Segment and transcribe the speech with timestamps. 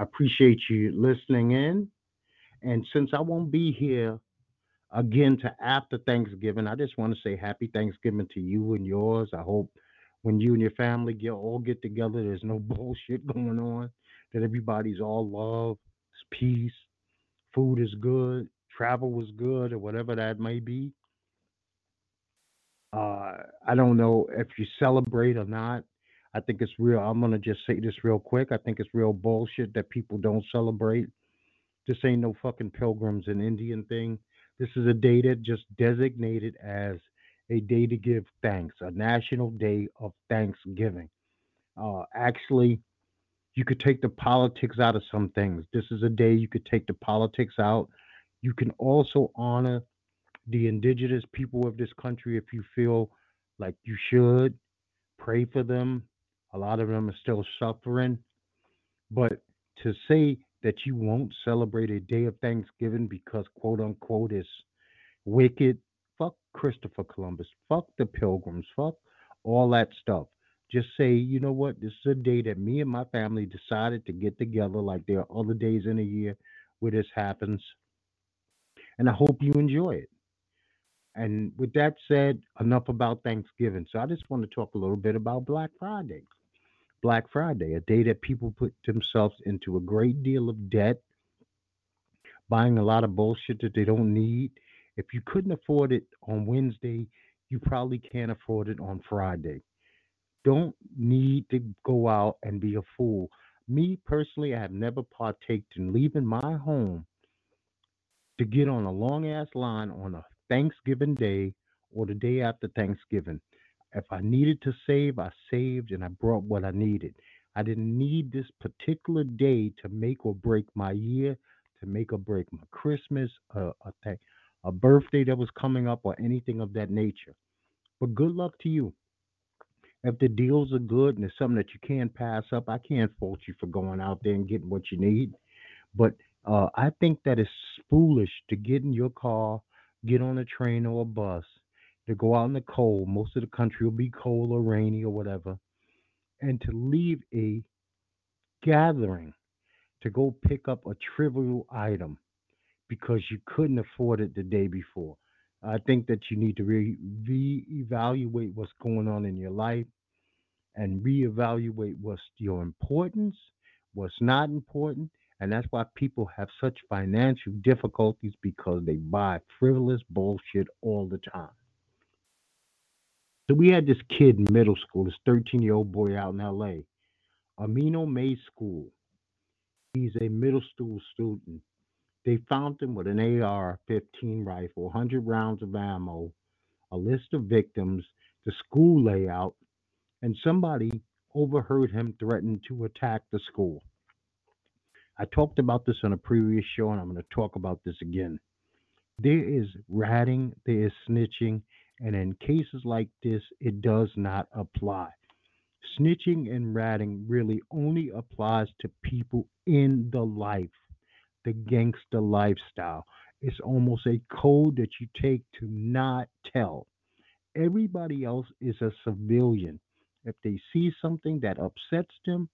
[0.00, 1.88] I appreciate you listening in.
[2.62, 4.18] And since I won't be here
[4.92, 9.28] again to after Thanksgiving, I just want to say happy Thanksgiving to you and yours.
[9.34, 9.70] I hope
[10.22, 13.90] when you and your family get all get together, there's no bullshit going on,
[14.32, 15.76] that everybody's all love,
[16.30, 16.72] peace,
[17.54, 20.92] food is good, travel was good, or whatever that may be.
[22.94, 25.84] Uh, I don't know if you celebrate or not.
[26.34, 27.00] I think it's real.
[27.00, 28.52] I'm gonna just say this real quick.
[28.52, 31.06] I think it's real bullshit that people don't celebrate.
[31.86, 34.18] This ain't no fucking pilgrims and Indian thing.
[34.58, 36.96] This is a day that just designated as
[37.50, 41.08] a day to give thanks, a national day of thanksgiving.
[41.76, 42.80] Uh, actually,
[43.54, 45.64] you could take the politics out of some things.
[45.72, 47.88] This is a day you could take the politics out.
[48.42, 49.82] You can also honor
[50.46, 53.10] the indigenous people of this country if you feel
[53.58, 54.54] like you should.
[55.18, 56.04] Pray for them.
[56.52, 58.18] A lot of them are still suffering.
[59.10, 59.42] But
[59.82, 64.46] to say that you won't celebrate a day of Thanksgiving because quote unquote is
[65.24, 65.78] wicked,
[66.18, 68.94] fuck Christopher Columbus, fuck the pilgrims, fuck
[69.44, 70.26] all that stuff.
[70.70, 74.06] Just say, you know what, this is a day that me and my family decided
[74.06, 76.36] to get together like there are other days in a year
[76.80, 77.62] where this happens.
[78.98, 80.10] And I hope you enjoy it.
[81.16, 83.86] And with that said, enough about Thanksgiving.
[83.90, 86.22] So I just want to talk a little bit about Black Friday.
[87.02, 91.00] Black Friday, a day that people put themselves into a great deal of debt,
[92.48, 94.50] buying a lot of bullshit that they don't need.
[94.96, 97.06] If you couldn't afford it on Wednesday,
[97.48, 99.62] you probably can't afford it on Friday.
[100.44, 103.28] Don't need to go out and be a fool.
[103.68, 107.06] Me personally, I have never partaked in leaving my home
[108.38, 111.54] to get on a long ass line on a Thanksgiving Day
[111.92, 113.40] or the day after Thanksgiving.
[113.94, 117.14] If I needed to save, I saved and I brought what I needed.
[117.56, 121.36] I didn't need this particular day to make or break my year,
[121.80, 124.18] to make or break my Christmas, a, a, th-
[124.64, 127.34] a birthday that was coming up, or anything of that nature.
[128.00, 128.92] But good luck to you.
[130.04, 133.12] If the deals are good and it's something that you can't pass up, I can't
[133.18, 135.34] fault you for going out there and getting what you need.
[135.94, 136.14] But
[136.44, 137.50] uh, I think that it's
[137.90, 139.60] foolish to get in your car,
[140.06, 141.44] get on a train or a bus,
[142.08, 143.08] to go out in the cold.
[143.08, 145.58] Most of the country will be cold or rainy or whatever,
[146.40, 147.62] and to leave a
[148.62, 149.32] gathering
[150.02, 152.18] to go pick up a trivial item
[152.88, 155.16] because you couldn't afford it the day before.
[155.62, 159.86] I think that you need to re- reevaluate what's going on in your life
[160.76, 163.36] and reevaluate what's your importance,
[163.94, 165.10] what's not important.
[165.40, 171.18] And that's why people have such financial difficulties because they buy frivolous bullshit all the
[171.32, 171.50] time.
[173.50, 176.38] So we had this kid in middle school, this 13 year old boy out in
[176.38, 176.82] LA,
[177.58, 178.86] Amino May School.
[179.92, 181.60] He's a middle school student.
[182.24, 186.32] They found him with an AR 15 rifle, 100 rounds of ammo,
[186.92, 188.04] a list of victims,
[188.46, 189.56] the school layout,
[190.22, 191.02] and somebody
[191.34, 193.82] overheard him threaten to attack the school.
[195.18, 197.96] I talked about this on a previous show, and I'm going to talk about this
[198.00, 198.38] again.
[199.18, 201.62] There is ratting, there is snitching,
[202.00, 205.10] and in cases like this, it does not apply.
[205.98, 210.70] Snitching and ratting really only applies to people in the life,
[211.44, 213.04] the gangster lifestyle.
[213.42, 216.86] It's almost a code that you take to not tell.
[217.56, 219.80] Everybody else is a civilian.
[220.24, 222.48] If they see something that upsets them,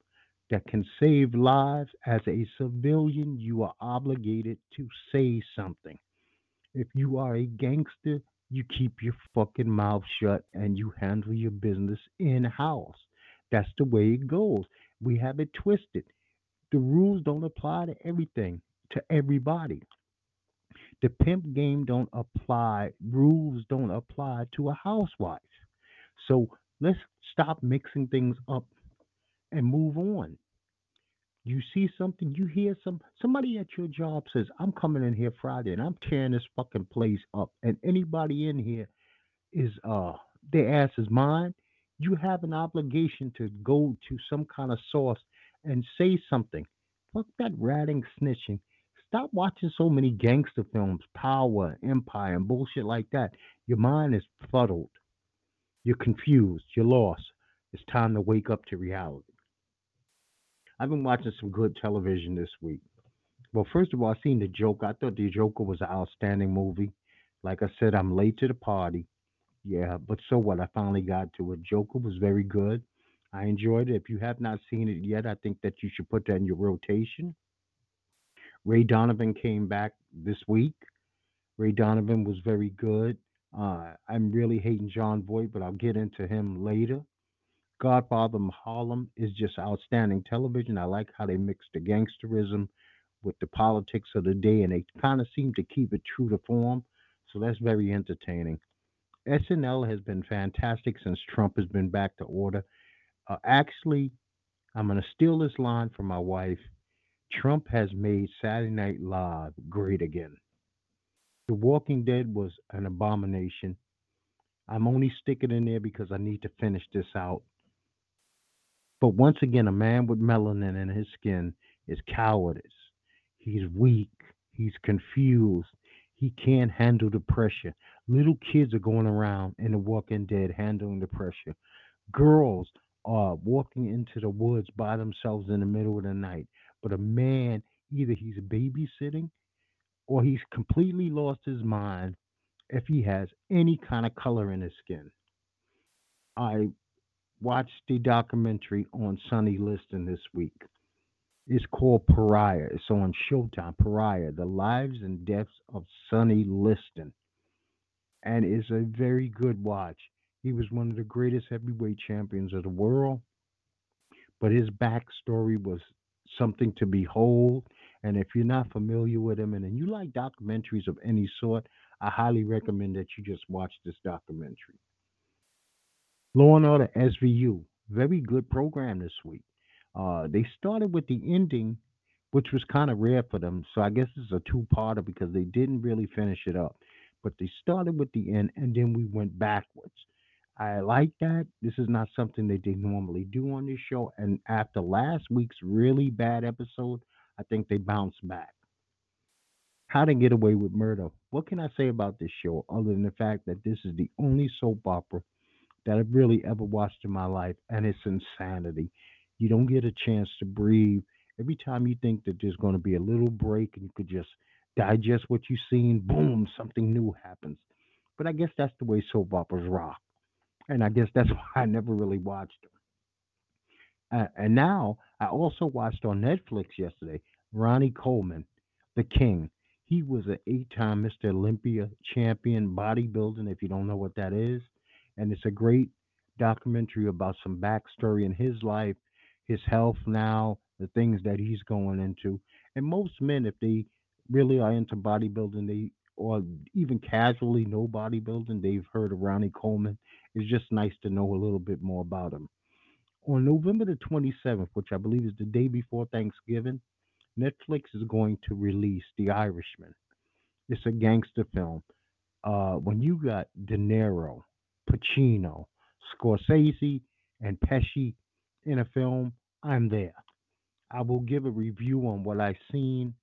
[0.50, 5.98] that can save lives, as a civilian, you are obligated to say something.
[6.74, 8.20] If you are a gangster,
[8.50, 12.96] you keep your fucking mouth shut and you handle your business in house.
[13.50, 14.64] That's the way it goes.
[15.02, 16.04] We have it twisted.
[16.72, 18.60] The rules don't apply to everything,
[18.92, 19.82] to everybody.
[21.02, 25.40] The pimp game don't apply, rules don't apply to a housewife.
[26.28, 26.48] So
[26.80, 26.98] let's
[27.32, 28.64] stop mixing things up
[29.52, 30.38] and move on.
[31.46, 35.32] You see something, you hear some somebody at your job says, I'm coming in here
[35.40, 37.52] Friday and I'm tearing this fucking place up.
[37.64, 38.88] And anybody in here
[39.52, 40.14] is uh
[40.52, 41.54] their ass is mine.
[41.98, 45.20] You have an obligation to go to some kind of source
[45.64, 46.66] and say something.
[47.14, 48.60] Fuck that ratting snitching.
[49.08, 53.30] Stop watching so many gangster films, power, empire, and bullshit like that.
[53.68, 54.90] Your mind is fuddled.
[55.84, 56.66] You're confused.
[56.76, 57.22] You're lost.
[57.72, 59.32] It's time to wake up to reality.
[60.78, 62.80] I've been watching some good television this week.
[63.52, 64.86] Well, first of all, I seen the Joker.
[64.86, 66.92] I thought the Joker was an outstanding movie.
[67.42, 69.06] Like I said, I'm late to the party.
[69.64, 70.60] Yeah, but so what?
[70.60, 71.62] I finally got to it.
[71.62, 72.82] Joker was very good.
[73.32, 73.96] I enjoyed it.
[73.96, 76.44] If you have not seen it yet, I think that you should put that in
[76.44, 77.34] your rotation.
[78.64, 80.74] Ray Donovan came back this week.
[81.56, 83.16] Ray Donovan was very good.
[83.58, 87.00] Uh, I'm really hating Jon Voight, but I'll get into him later.
[87.80, 90.78] Godfather Harlem is just outstanding television.
[90.78, 92.68] I like how they mix the gangsterism
[93.22, 96.28] with the politics of the day, and they kind of seem to keep it true
[96.30, 96.84] to form.
[97.32, 98.58] So that's very entertaining.
[99.28, 102.64] SNL has been fantastic since Trump has been back to order.
[103.28, 104.12] Uh, actually,
[104.74, 106.58] I'm going to steal this line from my wife.
[107.32, 110.36] Trump has made Saturday Night Live great again.
[111.48, 113.76] The Walking Dead was an abomination.
[114.68, 117.42] I'm only sticking in there because I need to finish this out.
[119.00, 121.54] But once again, a man with melanin in his skin
[121.86, 122.62] is cowardice.
[123.38, 124.10] He's weak.
[124.52, 125.68] He's confused.
[126.16, 127.74] He can't handle the pressure.
[128.08, 131.54] Little kids are going around in The Walking Dead handling the pressure.
[132.10, 132.68] Girls
[133.04, 136.46] are walking into the woods by themselves in the middle of the night.
[136.82, 139.30] But a man, either he's babysitting
[140.06, 142.16] or he's completely lost his mind
[142.70, 145.10] if he has any kind of color in his skin.
[146.36, 146.70] I
[147.40, 150.54] watched the documentary on Sonny Liston this week.
[151.46, 152.68] It's called Pariah.
[152.72, 153.78] It's on Showtime.
[153.78, 157.12] Pariah: The Lives and Deaths of Sonny Liston,
[158.24, 159.98] and it's a very good watch.
[160.42, 163.20] He was one of the greatest heavyweight champions of the world,
[164.40, 165.80] but his backstory was
[166.38, 167.64] something to behold.
[168.02, 171.66] And if you're not familiar with him and, and you like documentaries of any sort,
[172.00, 174.78] I highly recommend that you just watch this documentary.
[176.36, 179.40] Law and Order SVU, very good program this week.
[179.98, 181.78] Uh, they started with the ending,
[182.32, 183.64] which was kind of rare for them.
[183.74, 186.76] So I guess it's a two-parter because they didn't really finish it up.
[187.22, 189.94] But they started with the end, and then we went backwards.
[190.58, 191.46] I like that.
[191.62, 194.12] This is not something that they normally do on this show.
[194.18, 197.00] And after last week's really bad episode,
[197.40, 198.52] I think they bounced back.
[199.86, 201.08] How to Get Away with Murder.
[201.30, 204.10] What can I say about this show other than the fact that this is the
[204.18, 205.22] only soap opera
[205.86, 208.90] that I've really ever watched in my life, and it's insanity.
[209.38, 211.02] You don't get a chance to breathe.
[211.38, 214.08] Every time you think that there's going to be a little break and you could
[214.08, 214.28] just
[214.76, 217.58] digest what you've seen, boom, something new happens.
[218.18, 219.98] But I guess that's the way soap operas rock.
[220.68, 224.20] And I guess that's why I never really watched them.
[224.20, 227.20] Uh, and now I also watched on Netflix yesterday
[227.52, 228.44] Ronnie Coleman,
[228.94, 229.50] the King.
[229.86, 231.30] He was an eight-time Mr.
[231.30, 233.50] Olympia champion bodybuilding.
[233.50, 234.62] If you don't know what that is,
[235.16, 235.88] and it's a great
[236.38, 238.96] documentary about some backstory in his life,
[239.46, 242.40] his health now, the things that he's going into.
[242.74, 243.86] And most men, if they
[244.30, 246.42] really are into bodybuilding, they or
[246.74, 249.98] even casually know bodybuilding, they've heard of Ronnie Coleman.
[250.34, 252.48] It's just nice to know a little bit more about him.
[253.28, 256.80] On November the 27th, which I believe is the day before Thanksgiving,
[257.38, 259.94] Netflix is going to release The Irishman.
[260.68, 261.82] It's a gangster film.
[262.44, 264.42] Uh, when you got De Niro,
[264.90, 265.66] Pacino,
[266.14, 267.00] Scorsese,
[267.40, 268.14] and Pesci
[268.64, 269.32] in a film,
[269.62, 270.14] I'm there.
[270.90, 273.14] I will give a review on what I've seen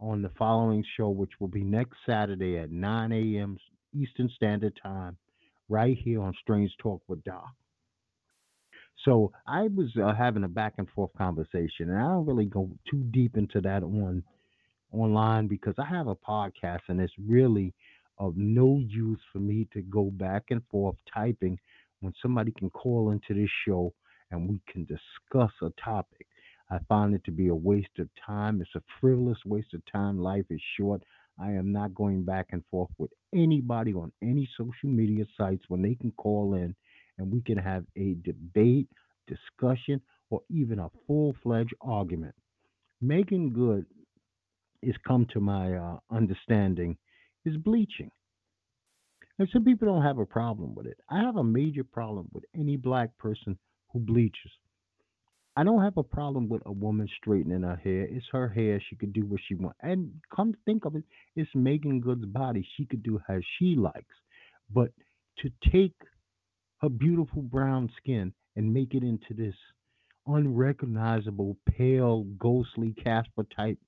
[0.00, 3.58] on the following show, which will be next Saturday at 9 a.m.
[3.94, 5.16] Eastern Standard Time,
[5.68, 7.48] right here on Strange Talk with Doc.
[9.04, 12.68] So I was uh, having a back and forth conversation, and I don't really go
[12.90, 14.22] too deep into that on
[14.92, 17.74] online because I have a podcast, and it's really
[18.18, 21.58] of no use for me to go back and forth typing
[22.00, 23.92] when somebody can call into this show
[24.30, 26.26] and we can discuss a topic.
[26.70, 28.60] I find it to be a waste of time.
[28.60, 30.20] It's a frivolous waste of time.
[30.20, 31.02] Life is short.
[31.40, 35.82] I am not going back and forth with anybody on any social media sites when
[35.82, 36.74] they can call in
[37.18, 38.88] and we can have a debate,
[39.26, 42.34] discussion, or even a full fledged argument.
[43.00, 43.86] Meagan Good
[44.82, 46.96] is come to my uh, understanding
[47.44, 48.10] is bleaching.
[49.38, 50.98] And some people don't have a problem with it.
[51.08, 53.56] I have a major problem with any black person
[53.92, 54.50] who bleaches.
[55.56, 58.02] I don't have a problem with a woman straightening her hair.
[58.02, 58.80] It's her hair.
[58.88, 59.78] She could do what she wants.
[59.82, 61.04] And come to think of it,
[61.34, 62.66] it's Meagan Good's body.
[62.76, 64.14] She could do as she likes.
[64.72, 64.90] But
[65.38, 65.94] to take
[66.80, 69.54] her beautiful brown skin and make it into this
[70.26, 73.78] unrecognizable, pale, ghostly Casper type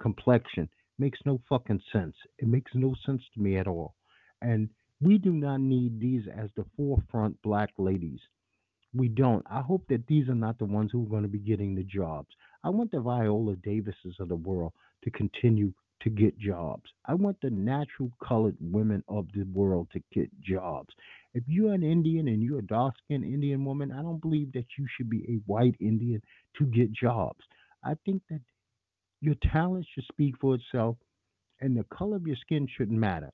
[0.00, 2.14] complexion makes no fucking sense.
[2.38, 3.94] It makes no sense to me at all.
[4.42, 4.68] And
[5.00, 8.20] we do not need these as the forefront black ladies.
[8.94, 9.44] We don't.
[9.50, 11.84] I hope that these are not the ones who are going to be getting the
[11.84, 12.28] jobs.
[12.64, 14.72] I want the Viola Davises of the world
[15.04, 15.72] to continue
[16.02, 16.90] to get jobs.
[17.06, 20.94] I want the natural colored women of the world to get jobs.
[21.34, 24.66] If you're an Indian and you're a dark skinned Indian woman, I don't believe that
[24.78, 26.22] you should be a white Indian
[26.58, 27.40] to get jobs.
[27.84, 28.40] I think that
[29.20, 30.96] your talent should speak for itself
[31.60, 33.30] and the color of your skin shouldn't matter.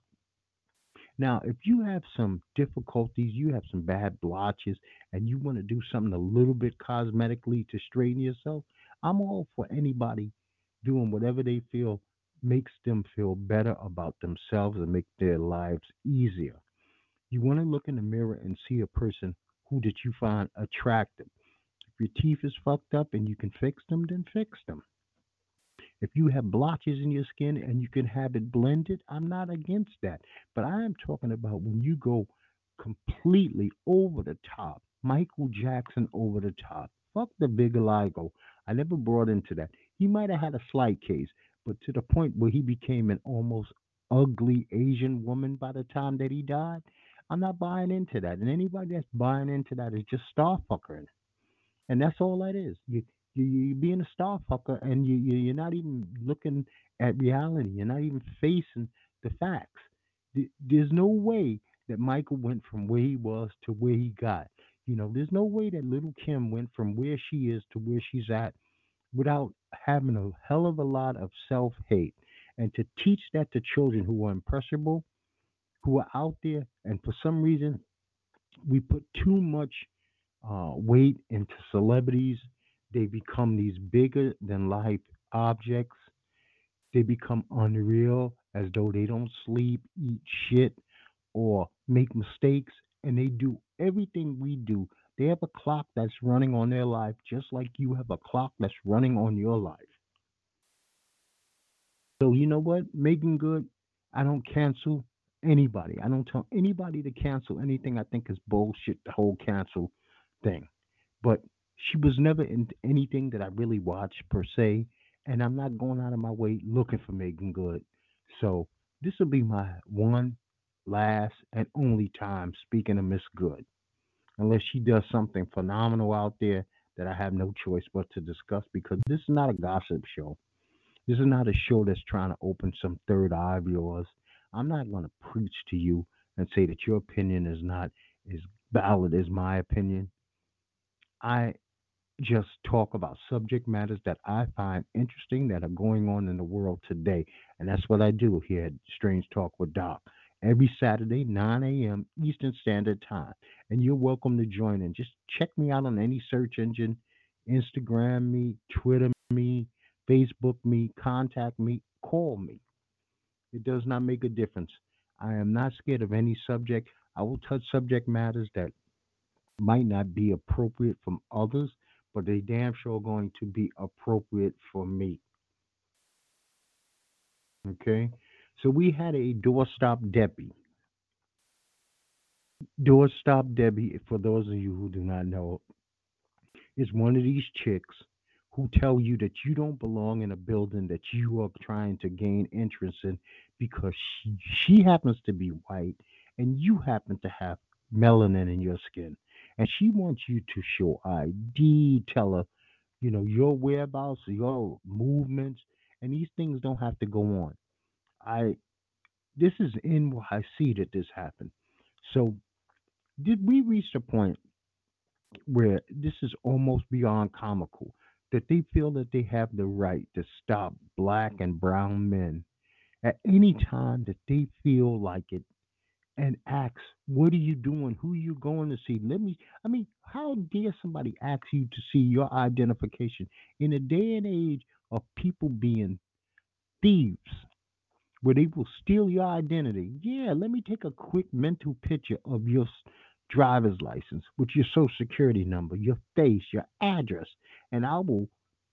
[1.19, 4.79] Now, if you have some difficulties, you have some bad blotches,
[5.13, 8.65] and you want to do something a little bit cosmetically to straighten yourself,
[9.03, 10.33] I'm all for anybody
[10.85, 12.01] doing whatever they feel
[12.43, 16.61] makes them feel better about themselves and make their lives easier.
[17.31, 19.35] You want to look in the mirror and see a person
[19.69, 21.29] who did you find attractive.
[21.87, 24.83] If your teeth is fucked up and you can fix them, then fix them.
[26.03, 29.51] If you have blotches in your skin and you can have it blended, I'm not
[29.51, 30.21] against that.
[30.55, 32.27] But I am talking about when you go
[32.81, 36.91] completely over the top, Michael Jackson over the top.
[37.15, 38.33] Fuck the vitiligo.
[38.67, 39.71] I never brought into that.
[39.99, 41.29] He might have had a slight case,
[41.65, 43.69] but to the point where he became an almost
[44.11, 46.83] ugly Asian woman by the time that he died,
[47.31, 48.39] I'm not buying into that.
[48.39, 51.07] And anybody that's buying into that is just star fuckering.
[51.89, 52.77] And that's all that is.
[52.89, 53.05] You
[53.35, 56.67] you you being a star fucker and you, you you're not even looking
[57.01, 57.71] at reality.
[57.71, 58.89] You're not even facing
[59.23, 59.81] the facts.
[60.35, 64.49] There's no way that Michael went from where he was to where he got.
[64.87, 68.01] You know, there's no way that little Kim went from where she is to where
[68.11, 68.55] she's at
[69.15, 69.53] without
[69.87, 72.15] having a hell of a lot of self hate.
[72.59, 75.05] And to teach that to children who are impressionable,
[75.83, 77.81] who are out there, and for some reason,
[78.69, 79.73] we put too much
[80.49, 82.39] uh, weight into celebrities
[82.93, 85.01] they become these bigger than life
[85.33, 85.97] objects.
[86.95, 90.75] They become unreal as though they don't sleep, eat shit,
[91.33, 92.73] or make mistakes.
[93.05, 94.89] And they do everything we do.
[95.19, 98.53] They have a clock that's running on their life just like you have a clock
[98.59, 99.77] that's running on your life.
[102.23, 102.85] So, you know what?
[102.95, 103.67] Meagan Good,
[104.15, 105.05] I don't cancel
[105.45, 105.99] anybody.
[106.03, 109.91] I don't tell anybody to cancel anything I think is bullshit, the whole cancel
[110.45, 110.69] thing.
[111.23, 111.41] But
[111.77, 114.87] she was never in anything that I really watched per se,
[115.27, 117.85] and I'm not going out of my way looking for Meagan Good.
[118.41, 118.69] So
[119.03, 120.37] this will be my one,
[120.87, 123.65] last, and only time speaking of Miss Good,
[124.39, 126.65] unless she does something phenomenal out there
[126.97, 130.37] that I have no choice but to discuss because this is not a gossip show.
[131.09, 134.07] This is not a show that's trying to open some third eye of yours.
[134.53, 137.91] I'm not going to preach to you and say that your opinion is not
[138.33, 138.41] as
[138.73, 140.11] valid as my opinion.
[141.23, 141.55] I
[142.21, 146.45] just talk about subject matters that I find interesting that are going on in the
[146.45, 147.25] world today.
[147.59, 150.03] And that's what I do here at Strange Talk with Doc.
[150.45, 152.07] Every Saturday, 9 a.m.
[152.23, 153.33] Eastern Standard Time.
[153.71, 154.93] And you're welcome to join in.
[154.95, 156.97] Just check me out on any search engine
[157.49, 159.67] Instagram me, Twitter me,
[160.09, 162.61] Facebook me, contact me, call me.
[163.53, 164.71] It does not make a difference.
[165.21, 166.89] I am not scared of any subject.
[167.17, 168.73] I will touch subject matters that
[169.61, 171.71] might not be appropriate from others
[172.15, 175.19] but they damn sure going to be appropriate for me.
[177.69, 178.11] Okay,
[178.63, 180.53] so we had a doorstep Debbie.
[182.83, 185.61] Doorstep Debbie, for those of you who do not know,
[186.77, 187.95] is one of these chicks
[188.51, 192.09] who tell you that you don't belong in a building that you are trying to
[192.09, 193.19] gain entrance in
[193.59, 195.95] because she, she happens to be white
[196.39, 197.59] and you happen to have
[197.95, 199.17] melanin in your skin
[199.63, 202.43] and she wants you to show ID, tell her,
[203.01, 205.61] you know, your whereabouts, your movements,
[206.03, 207.55] and these things don't have to go on.
[208.27, 208.57] I
[209.37, 211.53] this is NYC that this happened.
[212.13, 212.35] So
[213.23, 214.37] did we reach the point
[215.47, 217.95] where this is almost beyond comical
[218.33, 222.45] that they feel that they have the right to stop black and brown men
[223.05, 225.45] at any time that they feel like it
[226.17, 227.97] and asks, What are you doing?
[228.01, 229.01] Who you going to see?
[229.03, 233.29] Let me, I mean, how dare somebody ask you to see your identification
[233.61, 235.99] in a day and age of people being
[236.83, 237.19] thieves
[238.21, 239.93] where they will steal your identity?
[240.03, 242.67] Yeah, let me take a quick mental picture of your
[243.31, 247.27] driver's license with your social security number, your face, your address,
[247.73, 248.29] and I will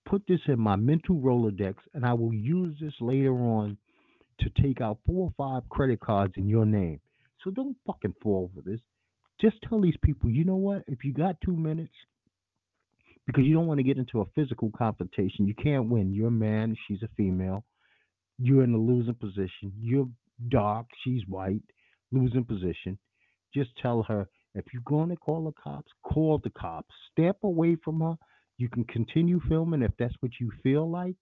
[0.06, 3.78] put this in my mental Rolodex and I will use this later on
[4.40, 7.00] to take out four or five credit cards in your name.
[7.42, 8.80] So don't fucking fall for this.
[9.40, 10.84] Just tell these people, you know what?
[10.86, 11.94] If you got two minutes,
[13.26, 16.12] because you don't want to get into a physical confrontation, you can't win.
[16.12, 17.64] You're a man, she's a female.
[18.38, 19.72] You're in a losing position.
[19.78, 20.08] You're
[20.48, 21.62] dark, she's white,
[22.12, 22.98] losing position.
[23.54, 26.94] Just tell her if you're going to call the cops, call the cops.
[27.12, 28.14] Step away from her.
[28.58, 31.16] You can continue filming if that's what you feel like,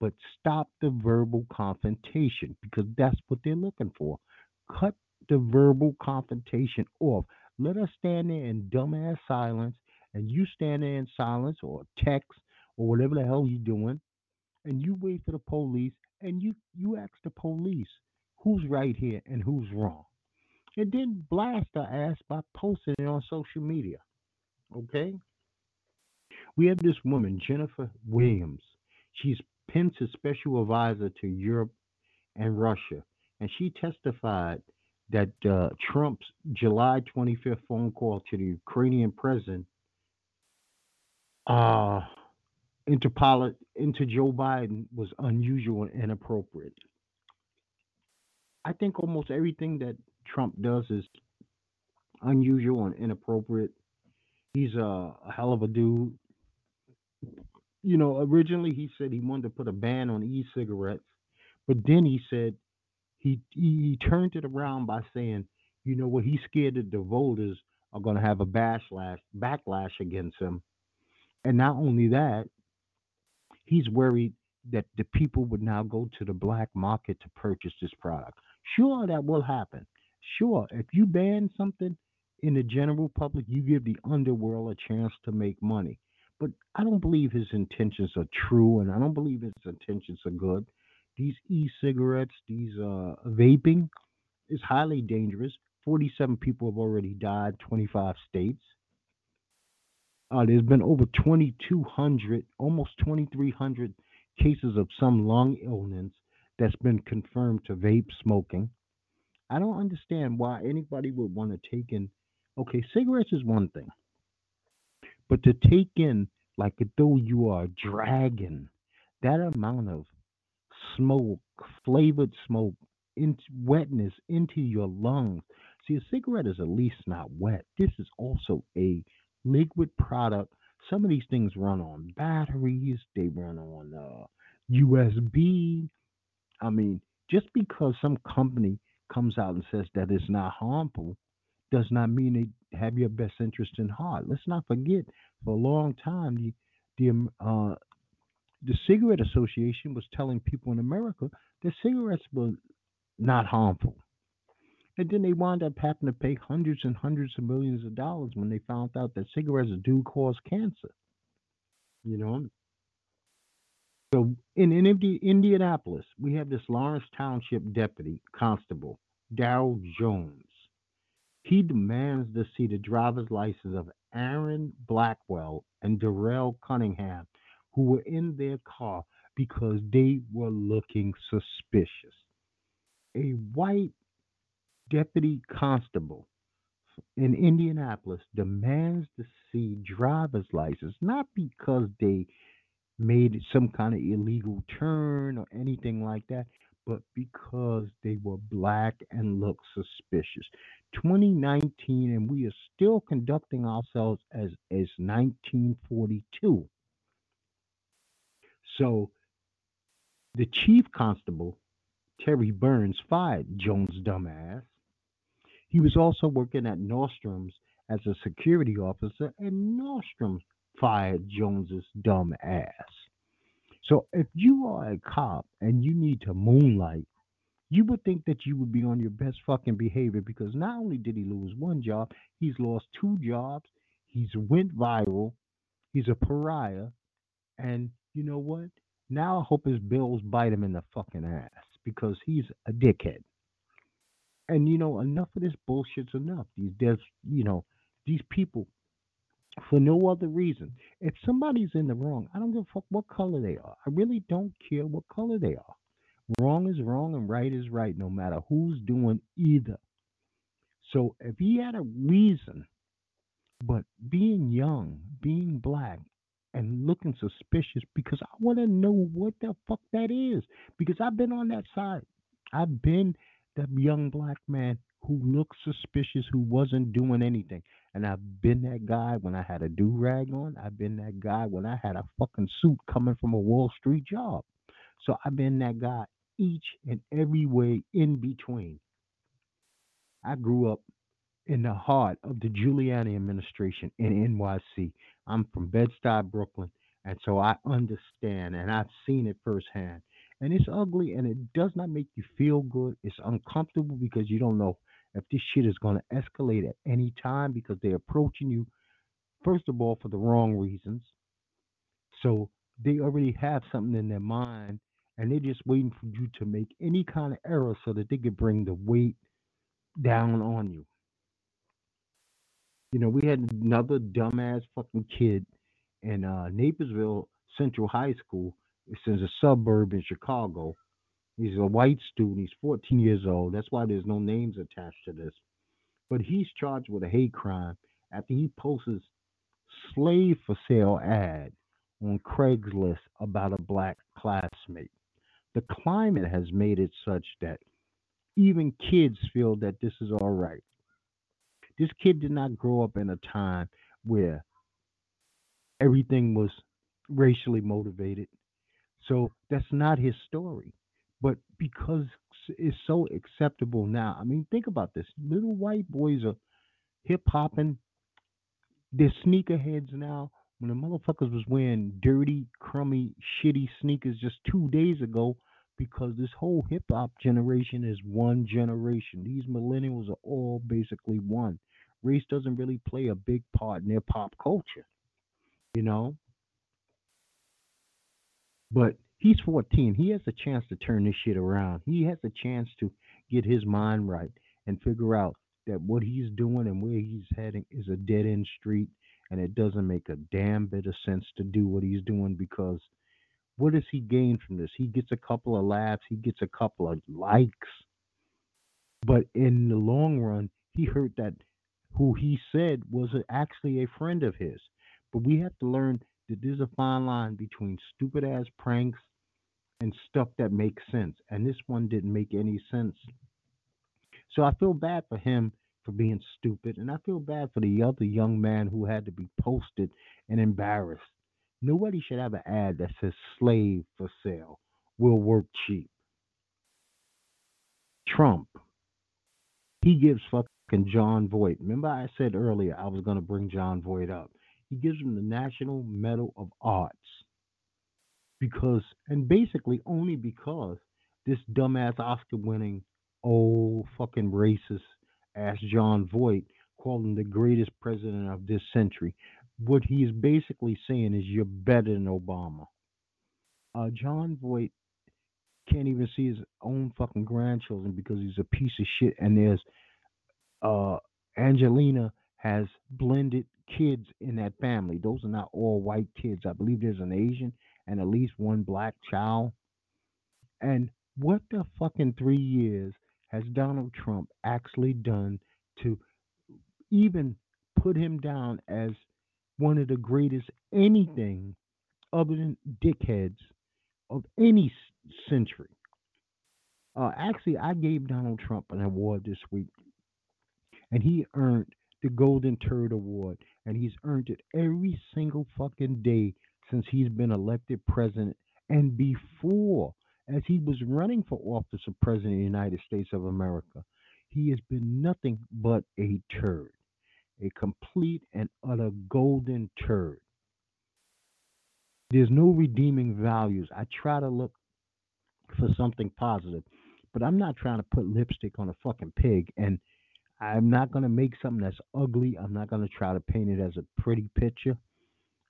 [0.00, 4.18] but stop the verbal confrontation because that's what they're looking for.
[4.78, 4.94] Cut
[5.28, 7.24] the verbal confrontation off.
[7.58, 9.74] Let us stand there in dumbass silence,
[10.14, 12.30] and you stand there in silence or text
[12.76, 14.00] or whatever the hell you're doing,
[14.64, 17.88] and you wait for the police, and you you ask the police
[18.42, 20.04] who's right here and who's wrong,
[20.76, 23.98] and then blast our ass by posting it on social media.
[24.76, 25.14] Okay?
[26.56, 28.62] We have this woman, Jennifer Williams.
[29.14, 29.38] She's
[29.70, 31.72] Pence's special advisor to Europe
[32.36, 33.04] and Russia,
[33.40, 34.62] and she testified
[35.12, 39.66] that uh, Trump's July 25th phone call to the Ukrainian president
[41.46, 42.00] uh,
[42.86, 46.74] into, poli- into Joe Biden was unusual and inappropriate.
[48.64, 51.04] I think almost everything that Trump does is
[52.22, 53.70] unusual and inappropriate.
[54.54, 56.14] He's a, a hell of a dude.
[57.82, 61.02] You know, originally he said he wanted to put a ban on e-cigarettes,
[61.66, 62.54] but then he said
[63.22, 65.46] he he, he turned it around by saying,
[65.84, 67.56] you know what, he's scared that the voters
[67.92, 70.60] are going to have a backlash backlash against him,
[71.44, 72.44] and not only that,
[73.64, 74.32] he's worried
[74.72, 78.38] that the people would now go to the black market to purchase this product.
[78.76, 79.86] Sure, that will happen.
[80.38, 81.96] Sure, if you ban something
[82.42, 85.98] in the general public, you give the underworld a chance to make money.
[86.40, 90.32] But I don't believe his intentions are true, and I don't believe his intentions are
[90.32, 90.66] good.
[91.22, 93.88] These e-cigarettes, these uh, vaping,
[94.50, 95.52] is highly dangerous.
[95.84, 98.64] 47 people have already died, 25 states.
[100.32, 103.94] Uh, there's been over 2,200, almost 2,300
[104.42, 106.10] cases of some lung illness
[106.58, 108.68] that's been confirmed to vape smoking.
[109.48, 112.10] I don't understand why anybody would want to take in.
[112.58, 113.86] Okay, cigarettes is one thing,
[115.28, 116.26] but to take in
[116.58, 118.70] like though you are a dragon,
[119.22, 120.04] that amount of
[120.96, 121.40] smoke,
[121.84, 122.74] flavored smoke,
[123.16, 125.42] into wetness into your lungs.
[125.86, 127.64] See, a cigarette is at least not wet.
[127.78, 129.02] This is also a
[129.44, 130.52] liquid product.
[130.88, 132.98] Some of these things run on batteries.
[133.14, 134.26] They run on uh,
[134.70, 135.88] USB.
[136.60, 138.78] I mean, just because some company
[139.12, 141.16] comes out and says that it's not harmful
[141.70, 142.34] does not mean
[142.72, 144.28] they have your best interest in heart.
[144.28, 145.04] Let's not forget,
[145.44, 146.52] for a long time, the
[146.98, 147.74] the uh,
[148.64, 151.28] the cigarette association was telling people in America
[151.62, 152.52] that cigarettes were
[153.18, 153.96] not harmful.
[154.98, 158.32] And then they wound up having to pay hundreds and hundreds of millions of dollars
[158.34, 160.92] when they found out that cigarettes do cause cancer.
[162.04, 162.48] You know,
[164.12, 169.00] so in, in Indi- Indianapolis, we have this Lawrence Township deputy constable,
[169.34, 170.44] Daryl Jones.
[171.42, 177.26] He demands to see the driver's license of Aaron Blackwell and Darrell Cunningham,
[177.74, 179.04] who were in their car
[179.36, 182.14] because they were looking suspicious.
[183.16, 183.92] A white
[184.90, 186.28] deputy constable
[187.16, 192.26] in Indianapolis demands to see driver's license, not because they
[192.98, 196.46] made some kind of illegal turn or anything like that,
[196.86, 200.46] but because they were black and looked suspicious.
[200.94, 206.68] 2019, and we are still conducting ourselves as as 1942.
[208.82, 209.10] So
[210.34, 211.56] the chief constable,
[212.24, 214.62] Terry Burns, fired Jones' dumbass.
[215.68, 217.54] He was also working at Nordstrom's
[217.88, 220.38] as a security officer, and Nordstrom
[220.80, 222.72] fired Jones's dumb ass.
[223.84, 227.06] So if you are a cop and you need to moonlight,
[227.70, 230.98] you would think that you would be on your best fucking behavior because not only
[230.98, 233.68] did he lose one job, he's lost two jobs,
[234.08, 235.32] he's went viral,
[235.92, 236.88] he's a pariah,
[237.58, 238.70] and you know what?
[239.10, 241.50] Now I hope his bills bite him in the fucking ass
[241.84, 243.22] because he's a dickhead.
[244.48, 246.46] And you know, enough of this bullshit's enough.
[246.56, 246.98] These there's
[247.28, 247.64] you know,
[248.06, 248.66] these people
[249.68, 250.72] for no other reason.
[251.00, 253.76] If somebody's in the wrong, I don't give a fuck what color they are.
[253.86, 255.74] I really don't care what color they are.
[256.40, 259.78] Wrong is wrong and right is right, no matter who's doing either.
[260.92, 262.66] So if he had a reason,
[263.62, 266.00] but being young, being black,
[266.54, 270.44] and looking suspicious, because I want to know what the fuck that is.
[270.78, 272.02] Because I've been on that side.
[272.52, 273.16] I've been
[273.56, 277.62] the young black man who looked suspicious, who wasn't doing anything.
[277.94, 280.56] And I've been that guy when I had a do rag on.
[280.62, 284.04] I've been that guy when I had a fucking suit coming from a Wall Street
[284.04, 284.44] job.
[285.04, 286.04] So I've been that guy
[286.38, 288.80] each and every way in between.
[290.24, 290.80] I grew up
[291.46, 294.92] in the heart of the Giuliani administration in NYC.
[295.26, 296.70] I'm from Bed-Stuy, Brooklyn,
[297.04, 300.02] and so I understand and I've seen it firsthand.
[300.40, 302.96] And it's ugly and it does not make you feel good.
[303.04, 304.78] It's uncomfortable because you don't know
[305.14, 308.66] if this shit is going to escalate at any time because they're approaching you,
[309.44, 311.02] first of all, for the wrong reasons.
[312.22, 312.50] So
[312.82, 314.80] they already have something in their mind
[315.18, 318.16] and they're just waiting for you to make any kind of error so that they
[318.16, 319.16] can bring the weight
[320.02, 320.84] down on you.
[322.92, 325.46] You know, we had another dumbass fucking kid
[326.02, 328.54] in uh, Naperville Central High School.
[328.86, 330.76] It's in a suburb in Chicago.
[331.38, 332.40] He's a white student.
[332.40, 333.54] He's 14 years old.
[333.54, 335.32] That's why there's no names attached to this.
[336.10, 337.78] But he's charged with a hate crime
[338.12, 339.06] after he posts
[339.94, 341.52] slave for sale ad
[342.02, 344.90] on Craigslist about a black classmate.
[345.54, 347.60] The climate has made it such that
[348.36, 350.62] even kids feel that this is all right.
[351.82, 353.68] This kid did not grow up in a time
[354.04, 354.44] where
[355.80, 356.50] everything was
[357.08, 358.28] racially motivated.
[359.08, 360.74] So that's not his story.
[361.20, 362.04] But because
[362.50, 365.06] it's so acceptable now, I mean, think about this.
[365.20, 366.36] Little white boys are
[367.02, 367.78] hip hopping,
[368.92, 370.30] they're sneakerheads now.
[370.60, 375.36] When the motherfuckers was wearing dirty, crummy, shitty sneakers just two days ago,
[375.78, 379.24] because this whole hip hop generation is one generation.
[379.24, 381.58] These millennials are all basically one.
[382.02, 384.86] Race doesn't really play a big part in their pop culture,
[385.74, 386.16] you know?
[388.70, 389.94] But he's 14.
[389.94, 391.82] He has a chance to turn this shit around.
[391.84, 392.90] He has a chance to
[393.30, 394.30] get his mind right
[394.66, 395.36] and figure out
[395.66, 398.88] that what he's doing and where he's heading is a dead end street
[399.30, 402.80] and it doesn't make a damn bit of sense to do what he's doing because
[403.56, 404.70] what does he gain from this?
[404.76, 407.54] He gets a couple of laughs, he gets a couple of likes.
[409.06, 411.34] But in the long run, he hurt that
[411.96, 414.60] who he said was actually a friend of his.
[415.12, 418.98] But we have to learn that there's a fine line between stupid ass pranks
[419.80, 421.16] and stuff that makes sense.
[421.30, 422.96] And this one didn't make any sense.
[424.34, 425.52] So I feel bad for him
[425.84, 426.78] for being stupid.
[426.78, 429.90] And I feel bad for the other young man who had to be posted
[430.28, 431.02] and embarrassed.
[431.60, 434.58] Nobody should have an ad that says slave for sale,
[434.98, 435.88] will work cheap.
[438.08, 438.48] Trump,
[439.82, 440.20] he gives
[440.72, 441.58] fucking Jon Voight.
[441.60, 444.30] Remember, I said earlier I was going to bring Jon Voight up.
[444.70, 446.96] He gives him the National Medal of Arts
[448.40, 450.78] because, and basically only because
[451.26, 452.82] this dumbass Oscar winning
[453.22, 454.80] old fucking racist
[455.36, 456.44] ass John Voight
[456.78, 459.14] called him the greatest president of this century
[459.66, 462.66] what he's basically saying is you're better than Obama.
[463.74, 464.72] Uh, Jon Voight
[465.70, 469.14] can't even see his own fucking grandchildren because he's a piece of shit.
[469.18, 469.60] And there's
[470.62, 470.98] uh,
[471.36, 473.46] Angelina has blended
[473.78, 474.98] kids in that family.
[475.02, 476.42] Those are not all white kids.
[476.48, 477.52] I believe there's an Asian
[477.86, 479.52] and at least one black child.
[480.60, 482.94] And what the fucking three years
[483.28, 485.38] has Donald Trump actually done
[485.82, 485.98] to
[486.90, 487.36] even
[487.80, 488.90] put him down as
[489.58, 491.54] one of the greatest anything
[492.12, 493.36] other than dickheads
[494.10, 494.72] of any
[495.28, 495.68] century.
[496.94, 499.68] Uh, actually, I gave Donald Trump an award this week,
[500.92, 501.66] and he earned
[502.02, 506.34] the Golden Turd Award, and he's earned it every single fucking day
[506.70, 508.36] since he's been elected president
[508.68, 509.92] and before,
[510.28, 513.84] as he was running for office of president of the United States of America.
[514.28, 516.70] He has been nothing but a turd
[517.42, 520.20] a complete and utter golden turd.
[522.10, 523.68] There's no redeeming values.
[523.74, 524.52] I try to look
[525.58, 526.62] for something positive,
[527.12, 529.50] but I'm not trying to put lipstick on a fucking pig.
[529.56, 529.78] And
[530.42, 532.36] I'm not going to make something that's ugly.
[532.36, 534.76] I'm not going to try to paint it as a pretty picture.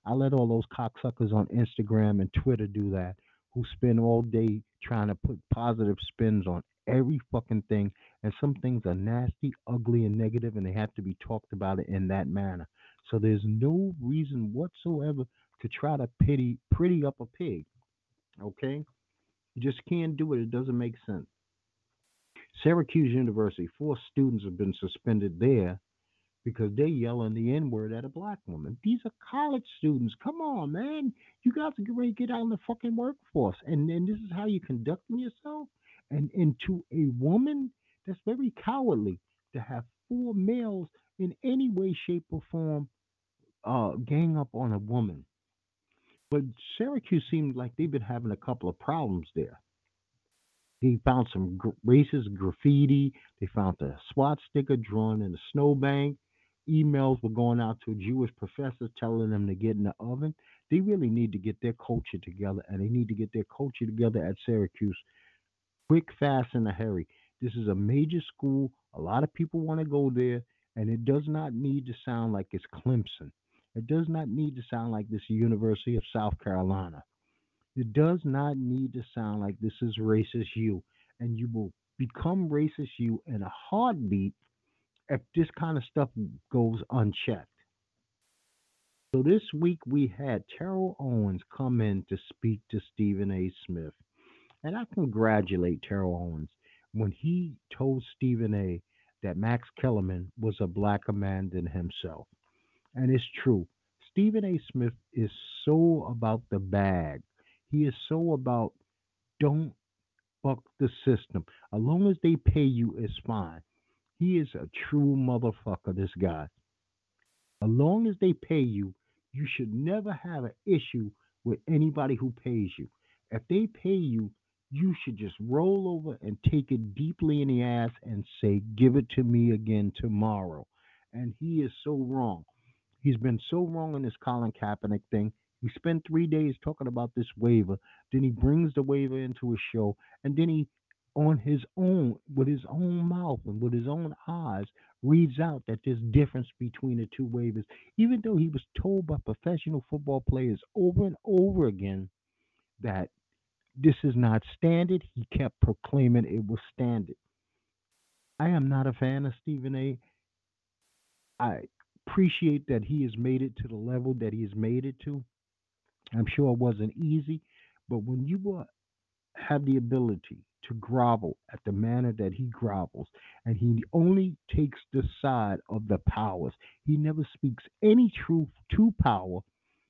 [0.05, 3.15] I let all those cocksuckers on Instagram and Twitter do that
[3.55, 7.91] who spend all day trying to put positive spins on every fucking thing.
[8.21, 11.79] And some things are nasty, ugly, and negative, and they have to be talked about
[11.79, 12.67] it in that manner.
[13.09, 15.23] So there's no reason whatsoever
[15.61, 17.65] to try to pity pretty up a pig.
[18.39, 18.85] Okay?
[19.55, 20.41] You just can't do it.
[20.41, 21.25] It doesn't make sense.
[22.61, 25.79] Syracuse University, four students have been suspended there
[26.45, 28.77] because they're yelling the N word at a black woman.
[28.83, 30.13] These are college students.
[30.21, 31.13] Come on, man.
[31.43, 33.57] You guys are ready to get out in the fucking workforce.
[33.65, 35.67] And then this is how you're conducting yourself?
[36.13, 37.71] and, and to a woman,
[38.05, 39.19] that's very cowardly
[39.53, 40.87] to have four males
[41.19, 42.87] in any way, shape, or form
[43.65, 45.25] uh, gang up on a woman.
[46.29, 46.41] But
[46.77, 49.59] Syracuse seemed like they've been having a couple of problems there.
[50.83, 53.13] They found some gr- racist graffiti.
[53.41, 56.17] They found a SWAT sticker drawn in a snowbank.
[56.69, 60.35] Emails were going out to Jewish professors telling them to get in the oven.
[60.71, 63.87] They really need to get their culture together, and they need to get their culture
[63.87, 64.97] together at Syracuse
[65.89, 67.07] quick, fast, and a hurry.
[67.41, 70.43] This is a major school A lot of people want to go there,
[70.75, 73.31] and it does not need to sound like it's Clemson.
[73.75, 77.03] It does not need to sound like this University of South Carolina.
[77.75, 80.83] It does not need to sound like this is racist you,
[81.19, 84.33] and you will become racist you in a heartbeat
[85.09, 86.09] if this kind of stuff
[86.51, 87.47] goes unchecked.
[89.13, 93.51] So this week we had Terrell Owens come in to speak to Stephen A.
[93.65, 93.93] Smith.
[94.63, 96.49] And I congratulate Terrell Owens
[96.93, 98.81] when he told Stephen A.
[99.21, 102.27] that Max Kellerman was a blacker man than himself.
[102.95, 103.67] And it's true.
[104.09, 104.59] Stephen A.
[104.71, 105.31] Smith is
[105.65, 107.21] so about the bag.
[107.73, 108.73] He is so about
[109.39, 109.73] don't
[110.43, 111.43] fuck the system.
[111.73, 113.63] As long as they pay you, it's fine.
[114.19, 116.49] He is a true motherfucker, this guy.
[117.63, 118.93] As long as they pay you,
[119.31, 121.09] you should never have an issue
[121.43, 122.87] with anybody who pays you.
[123.31, 124.29] If they pay you,
[124.69, 128.97] you should just roll over and take it deeply in the ass and say, Give
[128.97, 130.67] it to me again tomorrow.
[131.11, 132.45] And he is so wrong.
[133.01, 135.33] He's been so wrong in this Colin Kaepernick thing.
[135.63, 137.77] He spent three days talking about this waiver.
[138.11, 139.95] Then he brings the waiver into a show.
[140.25, 140.67] And then he,
[141.15, 144.65] on his own, with his own mouth and with his own eyes,
[145.01, 147.63] reads out that there's difference between the two waivers.
[147.97, 152.09] Even though he was told by professional football players over and over again
[152.81, 153.09] that
[153.77, 157.15] this is not standard, he kept proclaiming it was standard.
[158.37, 159.97] I am not a fan of Stephen A.
[161.39, 161.61] I
[162.05, 165.23] appreciate that he has made it to the level that he has made it to.
[166.13, 167.41] I'm sure it wasn't easy,
[167.89, 168.63] but when you uh,
[169.35, 173.07] have the ability to grovel at the manner that he grovels,
[173.45, 176.53] and he only takes the side of the powers,
[176.85, 179.39] he never speaks any truth to power.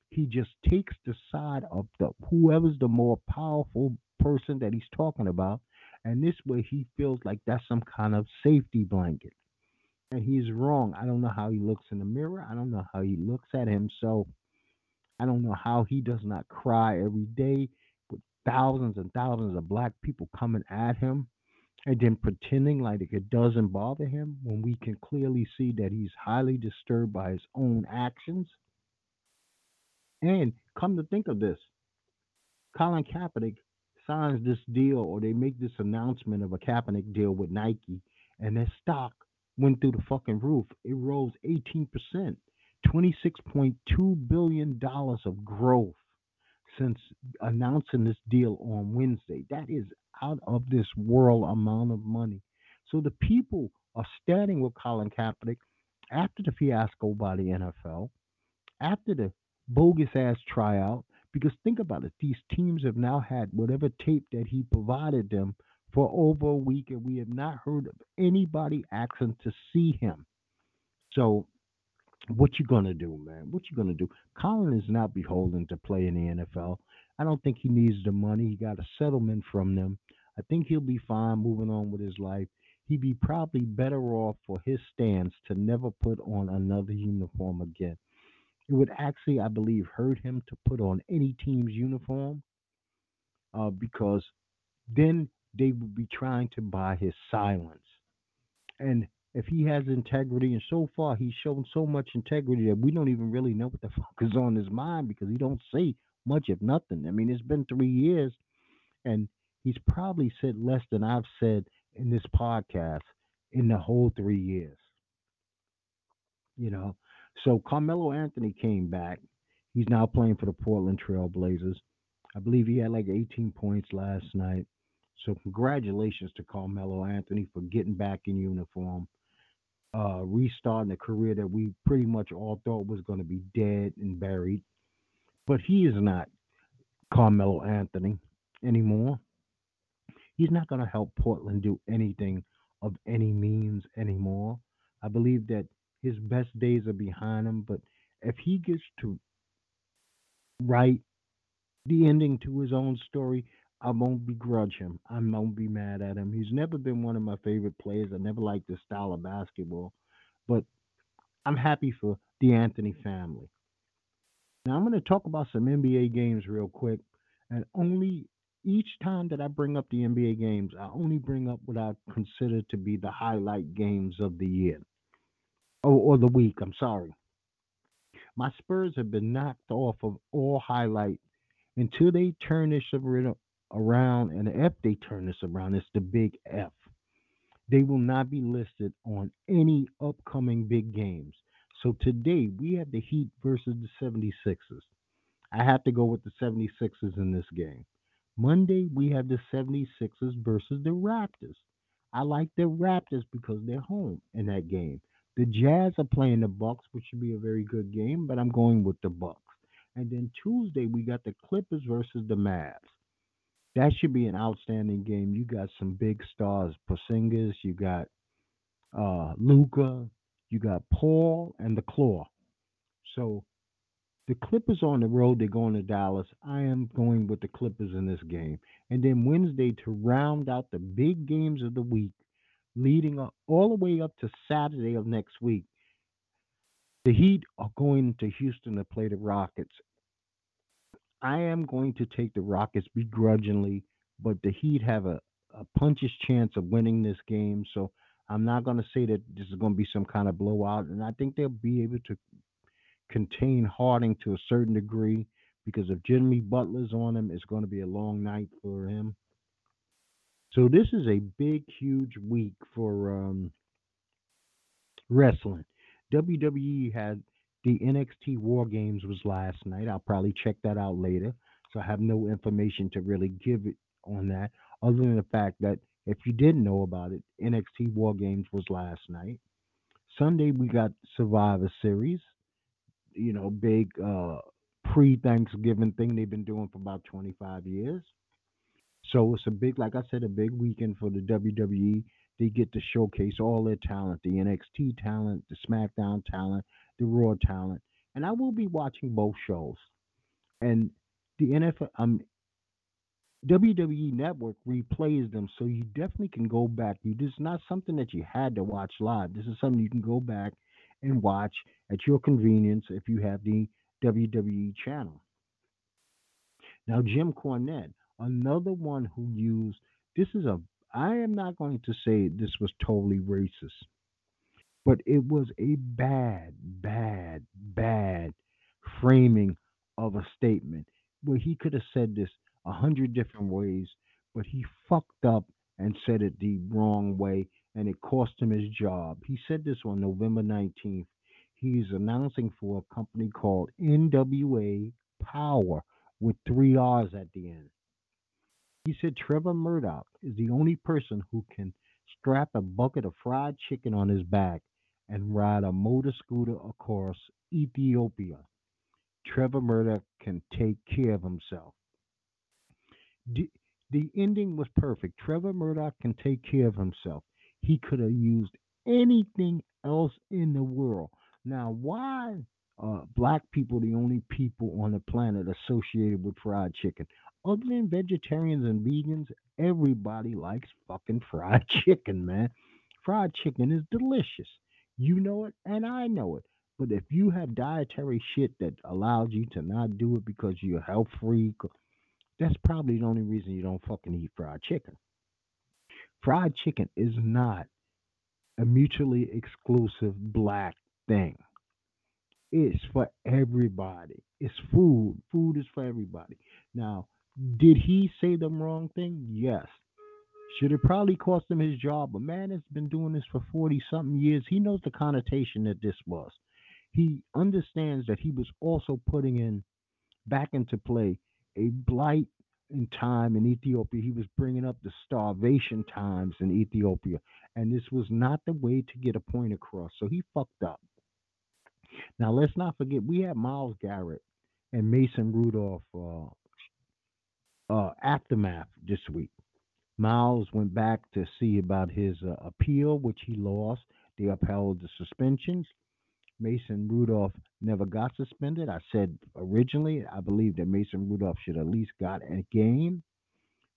[0.10, 5.28] He just takes the side of the whoever's the more powerful person that he's talking
[5.28, 5.62] about,
[6.06, 9.34] and this way he feels like that's some kind of safety blanket.
[10.12, 10.94] And he's wrong.
[11.00, 12.46] I don't know how he looks in the mirror.
[12.50, 14.28] I don't know how he looks at himself.
[15.20, 17.70] I don't know how he does not cry every day
[18.10, 21.28] with thousands and thousands of black people coming at him
[21.86, 26.12] and then pretending like it doesn't bother him when we can clearly see that he's
[26.24, 28.48] highly disturbed by his own actions.
[30.22, 31.60] And come to think of this,
[32.78, 33.58] Colin Kaepernick
[34.08, 38.02] signs this deal or they make this announcement of a Kaepernick deal with Nike
[38.40, 39.14] and their stock
[39.58, 40.66] went through the fucking roof.
[40.84, 41.88] It rose 18%,
[42.88, 45.96] $26.2 billion of growth
[46.78, 46.98] since
[47.42, 49.46] announcing this deal on Wednesday.
[49.50, 49.86] That is
[50.22, 52.42] out of this world amount of money.
[52.90, 55.58] So the people are standing with Colin Kaepernick
[56.12, 58.10] after the fiasco by the NFL,
[58.82, 59.32] after the
[59.68, 61.06] bogus ass tryout.
[61.32, 65.56] Because think about it, these teams have now had whatever tape that he provided them
[65.92, 70.26] for over a week, and we have not heard of anybody asking to see him.
[71.14, 71.48] So,
[72.30, 73.48] what you gonna do, man?
[73.52, 74.10] What you gonna do?
[74.40, 76.78] Colin is not beholden to play in the NFL.
[77.20, 78.48] I don't think he needs the money.
[78.48, 79.98] He got a settlement from them.
[80.38, 82.48] I think he'll be fine moving on with his life.
[82.88, 87.98] He'd be probably better off for his stance to never put on another uniform again.
[88.70, 92.42] It would actually, I believe, hurt him to put on any team's uniform
[93.54, 94.24] uh, because
[94.88, 97.80] then they would be trying to buy his silence.
[98.80, 102.92] And if he has integrity, and so far he's shown so much integrity that we
[102.92, 105.96] don't even really know what the fuck is on his mind because he don't say
[106.26, 107.06] much of nothing.
[107.08, 108.34] I mean, it's been three years,
[109.06, 109.28] and
[109.64, 111.66] he's probably said less than I've said
[111.96, 113.02] in this podcast
[113.52, 114.78] in the whole three years.
[116.58, 116.96] You know,
[117.44, 119.20] so Carmelo Anthony came back.
[119.74, 121.80] He's now playing for the Portland Trail Blazers.
[122.36, 124.66] I believe he had like 18 points last night.
[125.26, 129.08] So congratulations to Carmelo Anthony for getting back in uniform,
[129.94, 133.94] uh, restarting a career that we pretty much all thought was going to be dead
[134.00, 134.62] and buried.
[135.46, 136.30] But he is not
[137.14, 138.18] Carmelo Anthony
[138.66, 139.20] anymore.
[140.36, 142.44] He's not going to help Portland do anything
[142.82, 144.60] of any means anymore.
[145.04, 145.68] I believe that
[146.02, 147.80] his best days are behind him, but
[148.22, 149.20] if he gets to
[150.62, 151.02] write
[151.86, 153.46] the ending to his own story,
[153.84, 155.00] I won't begrudge him.
[155.10, 156.32] I won't be mad at him.
[156.32, 158.12] He's never been one of my favorite players.
[158.14, 159.92] I never liked his style of basketball,
[160.48, 160.64] but
[161.46, 163.50] I'm happy for the Anthony family.
[164.66, 167.02] Now I'm going to talk about some NBA games real quick,
[167.50, 168.30] and only
[168.64, 171.92] each time that I bring up the NBA games, I only bring up what I
[172.14, 174.82] consider to be the highlight games of the year,
[175.84, 176.60] or, or the week.
[176.62, 177.14] I'm sorry.
[178.38, 181.20] My Spurs have been knocked off of all highlight
[181.76, 182.84] until they turn this
[183.74, 186.72] around, and if they turn this around, it's the big F.
[187.70, 191.34] They will not be listed on any upcoming big games.
[191.82, 194.82] So today we have the Heat versus the 76ers.
[195.52, 197.86] I have to go with the 76ers in this game.
[198.38, 201.56] Monday we have the 76ers versus the Raptors.
[202.14, 205.02] I like the Raptors because they're home in that game.
[205.36, 208.50] The Jazz are playing the Bucks, which should be a very good game, but I'm
[208.50, 209.40] going with the Bucks.
[209.96, 212.93] And then Tuesday we got the Clippers versus the Mavs.
[213.76, 215.34] That should be an outstanding game.
[215.34, 218.08] You got some big stars, Porzingis, you got
[218.98, 220.08] uh Luka,
[220.50, 222.26] you got Paul and the Claw.
[223.16, 223.44] So
[224.28, 226.28] the Clippers on the road, they're going to Dallas.
[226.48, 228.60] I am going with the Clippers in this game.
[228.90, 232.14] And then Wednesday to round out the big games of the week,
[232.76, 235.66] leading up all the way up to Saturday of next week.
[237.04, 239.74] The Heat are going to Houston to play the Rockets.
[241.24, 243.84] I am going to take the Rockets begrudgingly,
[244.22, 245.22] but the Heat have a,
[245.54, 245.66] a
[246.28, 247.64] chance of winning this game.
[247.74, 247.92] So
[248.30, 250.86] I'm not going to say that this is going to be some kind of blowout.
[250.86, 252.18] And I think they'll be able to
[253.10, 255.26] contain Harden to a certain degree
[255.66, 259.16] because if Jimmy Butler's on him, it's going to be a long night for him.
[260.52, 263.52] So this is a big, huge week for um,
[265.10, 265.66] wrestling.
[266.14, 267.24] WWE had
[267.64, 269.88] the NXT War Games was last night.
[269.88, 271.34] I'll probably check that out later.
[271.72, 275.56] So I have no information to really give it on that, other than the fact
[275.62, 279.40] that if you didn't know about it, NXT War Games was last night.
[280.20, 282.20] Sunday we got Survivor Series
[283.16, 284.38] you know, big uh,
[284.92, 288.04] pre Thanksgiving thing they've been doing for about 25 years.
[289.12, 292.04] So it's a big, like I said, a big weekend for the WWE.
[292.40, 296.66] They get to showcase all their talent, the NXT talent, the SmackDown talent,
[297.00, 297.82] the Raw talent,
[298.16, 299.76] and I will be watching both shows.
[300.62, 300.92] And
[301.40, 302.22] the NFL, um,
[303.48, 306.98] WWE Network replays them, so you definitely can go back.
[307.04, 309.34] You this is not something that you had to watch live.
[309.34, 310.54] This is something you can go back
[311.02, 311.54] and watch
[311.92, 313.68] at your convenience if you have the
[314.04, 315.22] WWE channel.
[316.88, 319.78] Now, Jim Cornette, another one who used
[320.16, 320.60] this is a
[320.94, 323.50] I am not going to say this was totally racist,
[324.86, 328.34] but it was a bad, bad, bad
[329.02, 329.56] framing
[329.98, 330.88] of a statement
[331.24, 332.30] where he could have said this
[332.66, 333.88] a hundred different ways,
[334.36, 335.46] but he fucked up
[335.80, 339.18] and said it the wrong way and it cost him his job.
[339.26, 341.06] He said this on November 19th.
[341.56, 344.92] He's announcing for a company called NWA
[345.24, 345.82] Powerrr
[346.20, 347.70] with three R's at the end.
[348.86, 351.74] He said Trevor Murdoch is the only person who can
[352.20, 354.62] strap a bucket of fried chicken on his back
[355.10, 357.18] and ride a motor scooter across
[357.54, 358.38] Ethiopia.
[359.26, 361.74] Trevor Murdoch can take care of himself.
[363.28, 363.50] The,
[364.18, 365.18] ending was perfect.
[365.20, 367.24] Trevor Murdoch can take care of himself.
[367.62, 368.56] He could have used
[368.88, 371.10] anything else in the world.
[371.46, 372.38] Now, why
[372.78, 377.06] are black people the only people on the planet associated with fried chicken?
[377.46, 379.28] Other than vegetarians and vegans,
[379.60, 382.50] everybody likes fucking fried chicken, man.
[383.04, 384.48] Fried chicken is delicious.
[384.98, 386.44] You know it, and I know it.
[386.80, 390.80] But if you have dietary shit that allows you to not do it because you're
[390.80, 391.56] a health freak,
[392.40, 394.98] that's probably the only reason you don't fucking eat fried chicken
[396.24, 397.68] fried chicken is not
[398.60, 400.76] a mutually exclusive black
[401.08, 401.38] thing.
[402.52, 404.24] It's for everybody.
[404.40, 405.22] It's food.
[405.32, 406.38] Food is for everybody.
[406.76, 407.08] Now,
[407.58, 409.28] did he say the wrong thing?
[409.32, 409.66] Yes.
[410.60, 412.16] Should it probably cost him his job?
[412.16, 414.44] A man has been doing this for 40 something years.
[414.48, 416.32] He knows the connotation that this was.
[416.92, 419.64] He understands that he was also putting in
[420.28, 421.18] back into play
[421.58, 422.28] a blight
[422.70, 424.02] in time in Ethiopia.
[424.02, 427.20] He was bringing up the starvation times in Ethiopia,
[427.56, 429.92] and this was not the way to get a point across.
[430.00, 430.80] So he fucked up.
[432.20, 434.22] Now let's not forget we had Myles Garrett
[434.72, 435.84] and Mason Rudolph
[437.70, 439.30] uh, uh, aftermath this week.
[439.98, 443.82] Myles went back to see about his uh, appeal, which he lost.
[444.18, 445.68] They upheld the suspensions.
[446.40, 447.32] Mason Rudolph
[447.62, 448.70] never got suspended.
[448.70, 453.04] I said originally I believe that Mason Rudolph should at least got a game.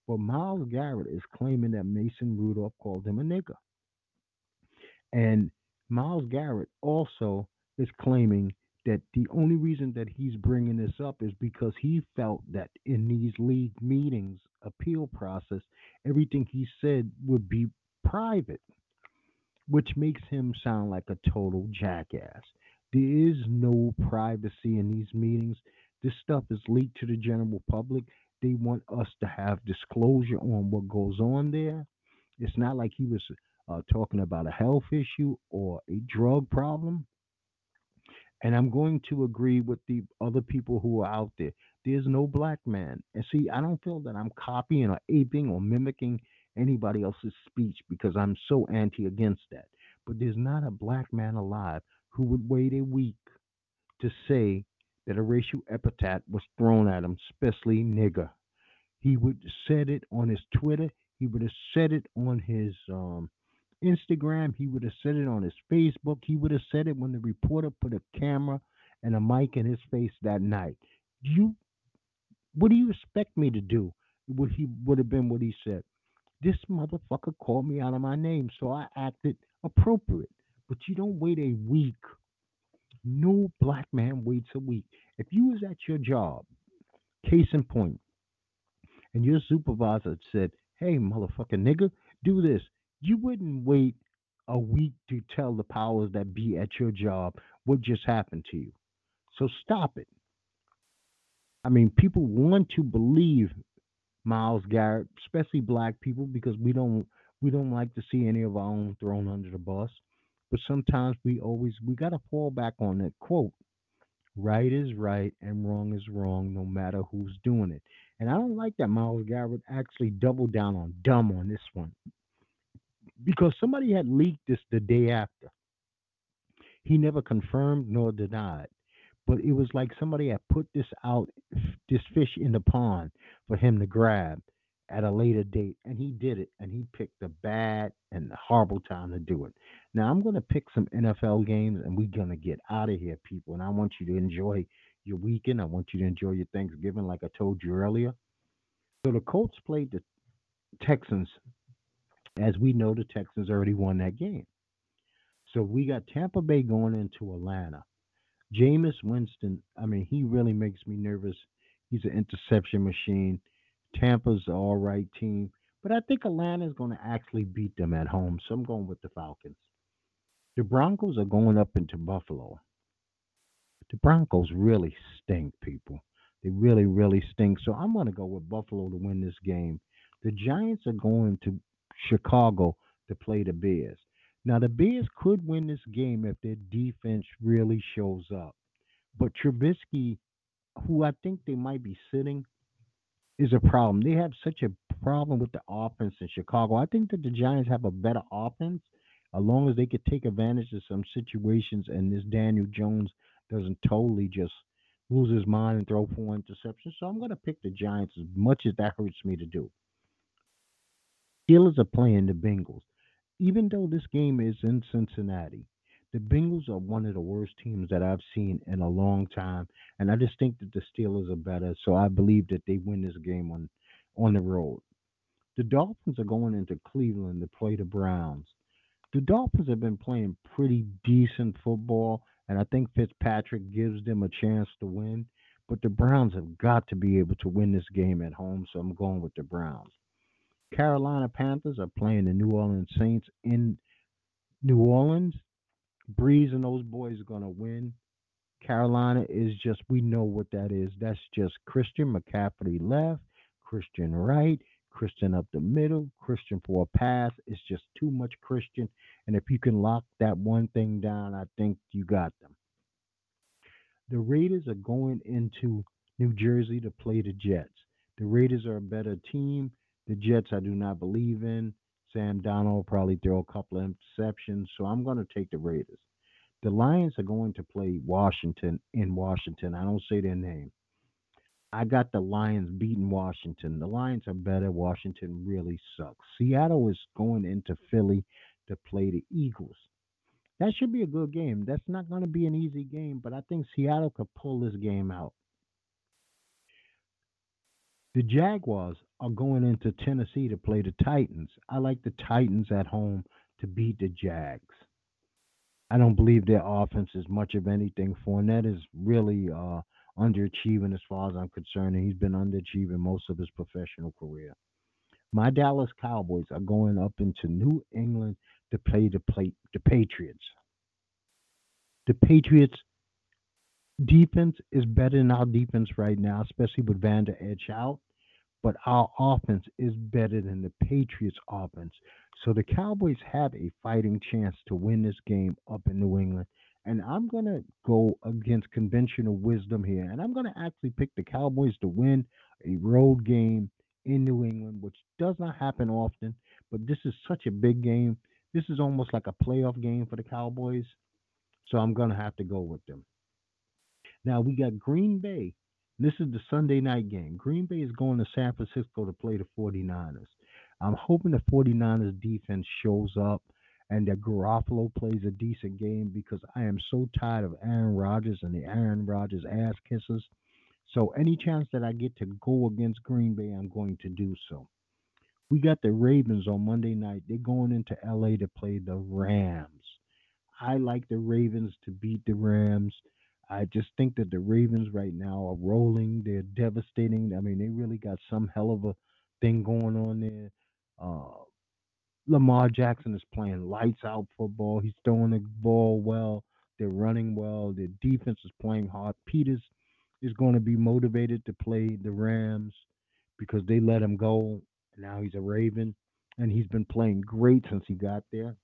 [0.08, 3.56] But Myles Garrett is claiming that Mason Rudolph called him a nigger.
[5.12, 5.50] And
[5.88, 7.48] Myles Garrett also
[7.78, 8.54] is claiming
[8.84, 13.08] that the only reason that he's bringing this up is because he felt that in
[13.08, 15.60] these league meetings, appeal process,
[16.06, 17.68] everything he said would be
[18.04, 18.60] private
[19.68, 22.42] which makes him sound like a total jackass.
[22.92, 25.56] There is no privacy in these meetings.
[26.02, 28.04] This stuff is leaked to the general public.
[28.42, 31.86] They want us to have disclosure on what goes on there.
[32.38, 33.22] It's not like he was
[33.68, 37.06] uh, talking about a health issue or a drug problem.
[38.42, 41.52] And I'm going to agree with the other people who are out there.
[41.86, 43.00] There's no black man.
[43.14, 46.20] And see, I don't feel that I'm copying or aping or mimicking
[46.58, 49.66] anybody else's speech because I'm so anti against that.
[50.04, 53.14] But there's not a black man alive who would wait a week
[54.00, 54.64] to say
[55.06, 58.30] that a racial epithet was thrown at him, especially nigger.
[58.98, 60.90] He would said it on his Twitter.
[61.20, 63.30] He would have said it on his um,
[63.84, 64.54] Instagram.
[64.58, 66.18] He would have said it on his Facebook.
[66.24, 68.60] He would have said it when the reporter put a camera
[69.04, 70.76] and a mic in his face that night.
[71.22, 71.54] You,
[72.56, 73.92] what do you expect me to do?
[74.28, 75.84] Would he would have been what he said.
[76.42, 80.30] This motherfucker called me out of my name, so I acted appropriate.
[80.68, 81.94] But you don't wait a week.
[83.04, 84.84] No black man waits a week.
[85.16, 86.44] If you was at your job,
[87.24, 88.00] case in point,
[89.14, 91.90] and your supervisor said, "Hey, motherfucker, nigga,
[92.24, 92.62] do this,"
[93.00, 93.94] you wouldn't wait
[94.48, 98.56] a week to tell the powers that be at your job what just happened to
[98.56, 98.72] you.
[99.38, 100.08] So stop it.
[101.66, 103.50] I mean, people want to believe
[104.22, 107.04] Myles Garrett, especially black people, because we don't
[107.42, 109.90] we don't like to see any of our own thrown under the bus.
[110.52, 113.50] But sometimes we always we gotta fall back on that quote.
[114.36, 117.82] Right is right and wrong is wrong, no matter who's doing it.
[118.20, 121.90] And I don't like that Myles Garrett actually doubled down on dumb on this one
[123.24, 125.50] because somebody had leaked this the day after.
[126.84, 128.68] He never confirmed nor denied,
[129.26, 131.28] but it was like somebody had put this out,
[131.88, 133.10] this fish in the pond
[133.48, 134.40] for him to grab
[134.88, 138.36] at a later date, and he did it, and he picked a bad and the
[138.36, 139.52] horrible time to do it.
[139.94, 143.00] Now I'm going to pick some NFL games, and we're going to get out of
[143.00, 143.54] here, people.
[143.54, 144.64] And I want you to enjoy
[145.04, 145.60] your weekend.
[145.60, 148.14] I want you to enjoy your Thanksgiving, like I told you earlier.
[149.04, 150.02] So the Colts played the
[150.82, 151.28] Texans
[152.38, 154.46] as we know, the Texans already won that game.
[155.54, 157.84] So we got Tampa Bay going into Atlanta.
[158.54, 161.36] Jameis Winston, I mean, he really makes me nervous.
[161.90, 163.40] He's an interception machine.
[163.94, 165.50] Tampa's all right team.
[165.82, 168.38] But I think Atlanta is going to actually beat them at home.
[168.48, 169.56] So I'm going with the Falcons.
[170.56, 172.58] The Broncos are going up into Buffalo.
[173.90, 176.02] The Broncos really stink, people.
[176.42, 177.58] They really, really stink.
[177.64, 179.80] So I'm going to go with Buffalo to win this game.
[180.22, 181.60] The Giants are going to
[182.08, 182.76] Chicago
[183.08, 183.98] to play the Bears.
[184.46, 188.54] Now, the Bears could win this game if their defense really shows up.
[189.18, 190.18] But Trubisky,
[190.86, 192.44] who I think they might be sitting,
[193.40, 194.02] is a problem.
[194.02, 194.70] They have such a
[195.02, 196.76] problem with the offense in Chicago.
[196.76, 198.82] I think that the Giants have a better offense
[199.34, 203.10] as long as they could take advantage of some situations and this Daniel Jones
[203.50, 204.52] doesn't totally just
[205.10, 206.94] lose his mind and throw four interceptions.
[207.00, 209.68] So I'm going to pick the Giants as much as that hurts me to do.
[211.50, 212.82] Steelers are playing the Bengals.
[213.38, 215.66] Even though this game is in Cincinnati,
[216.12, 219.68] the Bengals are one of the worst teams that I've seen in a long time,
[219.98, 221.74] and I just think that the Steelers are better.
[221.84, 223.68] So I believe that they win this game on
[224.16, 224.80] on the road.
[225.58, 228.46] The Dolphins are going into Cleveland to play the Browns.
[229.12, 234.30] The Dolphins have been playing pretty decent football, and I think Fitzpatrick gives them a
[234.40, 235.26] chance to win.
[235.68, 238.78] But the Browns have got to be able to win this game at home, so
[238.78, 239.92] I'm going with the Browns.
[240.74, 243.78] Carolina Panthers are playing the New Orleans Saints in
[244.62, 245.34] New Orleans.
[246.18, 247.92] Brees and those boys are going to win.
[248.64, 250.90] Carolina is just, we know what that is.
[251.00, 253.22] That's just Christian McCaffrey left,
[253.64, 254.60] Christian right,
[254.90, 257.32] Christian up the middle, Christian for a pass.
[257.46, 258.88] It's just too much Christian.
[259.26, 262.54] And if you can lock that one thing down, I think you got them.
[264.10, 265.84] The Raiders are going into
[266.18, 267.68] New Jersey to play the Jets.
[268.18, 269.70] The Raiders are a better team.
[270.06, 271.74] The Jets, I do not believe in.
[272.12, 275.98] Sam Darnold probably throw a couple of interceptions, so I'm going to take the Raiders.
[276.62, 279.74] The Lions are going to play Washington in Washington.
[279.74, 280.70] I don't say their name.
[281.72, 283.78] I got the Lions beating Washington.
[283.78, 284.70] The Lions are better.
[284.70, 286.24] Washington really sucks.
[286.38, 288.24] Seattle is going into Philly
[288.68, 289.76] to play the Eagles.
[290.58, 291.64] That should be a good game.
[291.66, 294.76] That's not going to be an easy game, but I think Seattle could pull this
[294.76, 295.34] game out.
[298.14, 301.48] The Jaguars are going into Tennessee to play the Titans.
[301.68, 303.24] I like the Titans at home
[303.60, 304.74] to beat the Jags.
[305.90, 308.16] I don't believe their offense is much of anything.
[308.26, 309.80] Fournette is really uh,
[310.18, 314.54] underachieving as far as I'm concerned, and he's been underachieving most of his professional career.
[315.32, 318.36] My Dallas Cowboys are going up into New England
[318.72, 320.44] to play the play the Patriots.
[322.06, 322.76] The Patriots
[324.04, 327.98] defense is better than our defense right now, especially with Vander Esch out
[328.62, 331.92] but our offense is better than the Patriots' offense.
[332.44, 336.46] So the Cowboys have a fighting chance to win this game up in New England.
[336.84, 340.08] And I'm going to go against conventional wisdom here.
[340.10, 342.24] And I'm going to actually pick the Cowboys to win
[342.64, 343.70] a road game
[344.04, 346.34] in New England, which does not happen often.
[346.70, 348.16] But this is such a big game.
[348.54, 350.84] This is almost like a playoff game for the Cowboys.
[351.68, 353.04] So I'm going to have to go with them.
[354.24, 355.54] Now we got Green Bay.
[355.98, 357.36] This is the Sunday night game.
[357.38, 360.26] Green Bay is going to San Francisco to play the 49ers.
[360.80, 363.42] I'm hoping the 49ers defense shows up
[363.88, 368.40] and that Garoppolo plays a decent game because I am so tired of Aaron Rodgers
[368.42, 370.22] and the Aaron Rodgers ass kissers.
[370.92, 374.34] So any chance that I get to go against Green Bay, I'm going to do
[374.50, 374.68] so.
[375.48, 377.22] We got the Ravens on Monday night.
[377.26, 379.70] They're going into LA to play the Rams.
[380.60, 382.92] I like the Ravens to beat the Rams.
[383.48, 386.22] I just think that the Ravens right now are rolling.
[386.24, 387.32] They're devastating.
[387.36, 388.94] I mean, they really got some hell of a
[389.40, 390.52] thing going on there.
[391.00, 391.44] Uh,
[392.26, 394.80] Lamar Jackson is playing lights out football.
[394.80, 396.42] He's throwing the ball well.
[396.78, 397.72] They're running well.
[397.72, 399.14] Their defense is playing hard.
[399.26, 399.62] Peters
[400.22, 402.74] is going to be motivated to play the Rams
[403.38, 404.60] because they let him go.
[404.96, 405.94] Now he's a Raven,
[406.38, 408.56] and he's been playing great since he got there.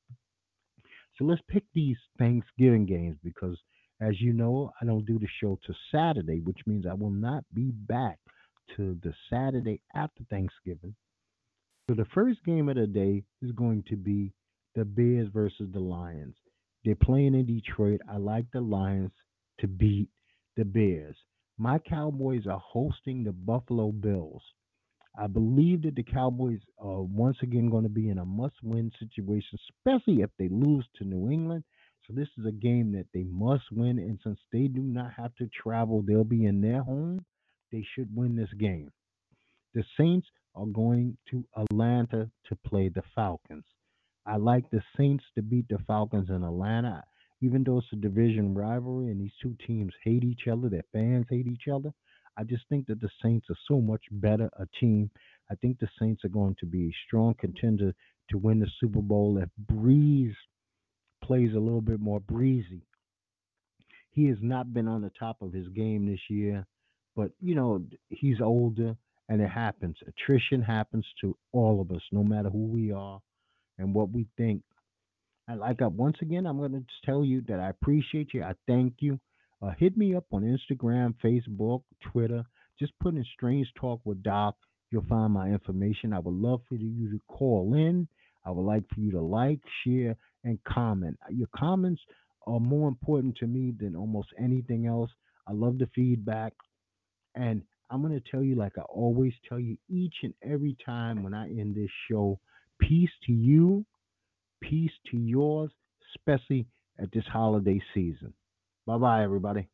[1.19, 3.59] So let's pick these Thanksgiving games because,
[4.03, 7.45] as you know, I don't do the show to Saturday, which means I will not
[7.55, 8.19] be back
[8.77, 10.95] to the Saturday after Thanksgiving.
[11.89, 14.33] So the first game of the day is going to be
[14.75, 16.35] the Bears versus the Lions.
[16.85, 18.01] They're playing in Detroit.
[18.11, 19.13] I like the Lions
[19.61, 20.09] to beat
[20.57, 21.17] the Bears.
[21.59, 24.43] My Cowboys are hosting the Buffalo Bills.
[25.17, 28.91] I believe that the Cowboys are once again going to be in a must win
[28.99, 31.65] situation, especially if they lose to New England.
[32.07, 33.99] So, this is a game that they must win.
[33.99, 37.25] And since they do not have to travel, they'll be in their home.
[37.71, 38.91] They should win this game.
[39.75, 43.65] The Saints are going to Atlanta to play the Falcons.
[44.27, 47.03] I like the Saints to beat the Falcons in Atlanta,
[47.41, 51.27] even though it's a division rivalry and these two teams hate each other, their fans
[51.31, 51.93] hate each other.
[52.37, 55.11] I just think that the Saints are so much better a team.
[55.51, 57.95] I think the Saints are going to be a strong contender
[58.31, 60.35] to win the Super Bowl if Brees
[61.33, 62.83] plays a little bit more breezy.
[64.11, 66.67] He has not been on the top of his game this year,
[67.17, 68.95] but you know, he's older
[69.31, 69.97] and it happens.
[70.07, 73.19] Attrition happens to all of us, no matter who we are
[73.79, 74.61] and what we think.
[75.49, 78.43] And like I, once again, I'm going to tell you that I appreciate you.
[78.43, 79.19] I thank you.
[79.63, 82.45] Uh, hit me up on Instagram, Facebook, Twitter.
[82.79, 84.55] Just put in Strange Talk with Doc.
[84.91, 86.13] You'll find my information.
[86.13, 88.07] I would love for you to call in.
[88.45, 90.15] I would like for you to like, share,
[90.45, 91.19] and comment.
[91.25, 92.03] Uh, your comments
[92.47, 95.11] are more important to me than almost anything else.
[95.47, 96.53] I love the feedback.
[97.35, 101.23] And I'm going to tell you, like I always tell you each and every time
[101.23, 102.39] when I end this show,
[102.81, 103.85] peace to you,
[104.61, 105.71] peace to yours,
[106.17, 106.67] especially
[106.99, 108.33] at this holiday season.
[108.87, 109.69] Bye bye, everybody.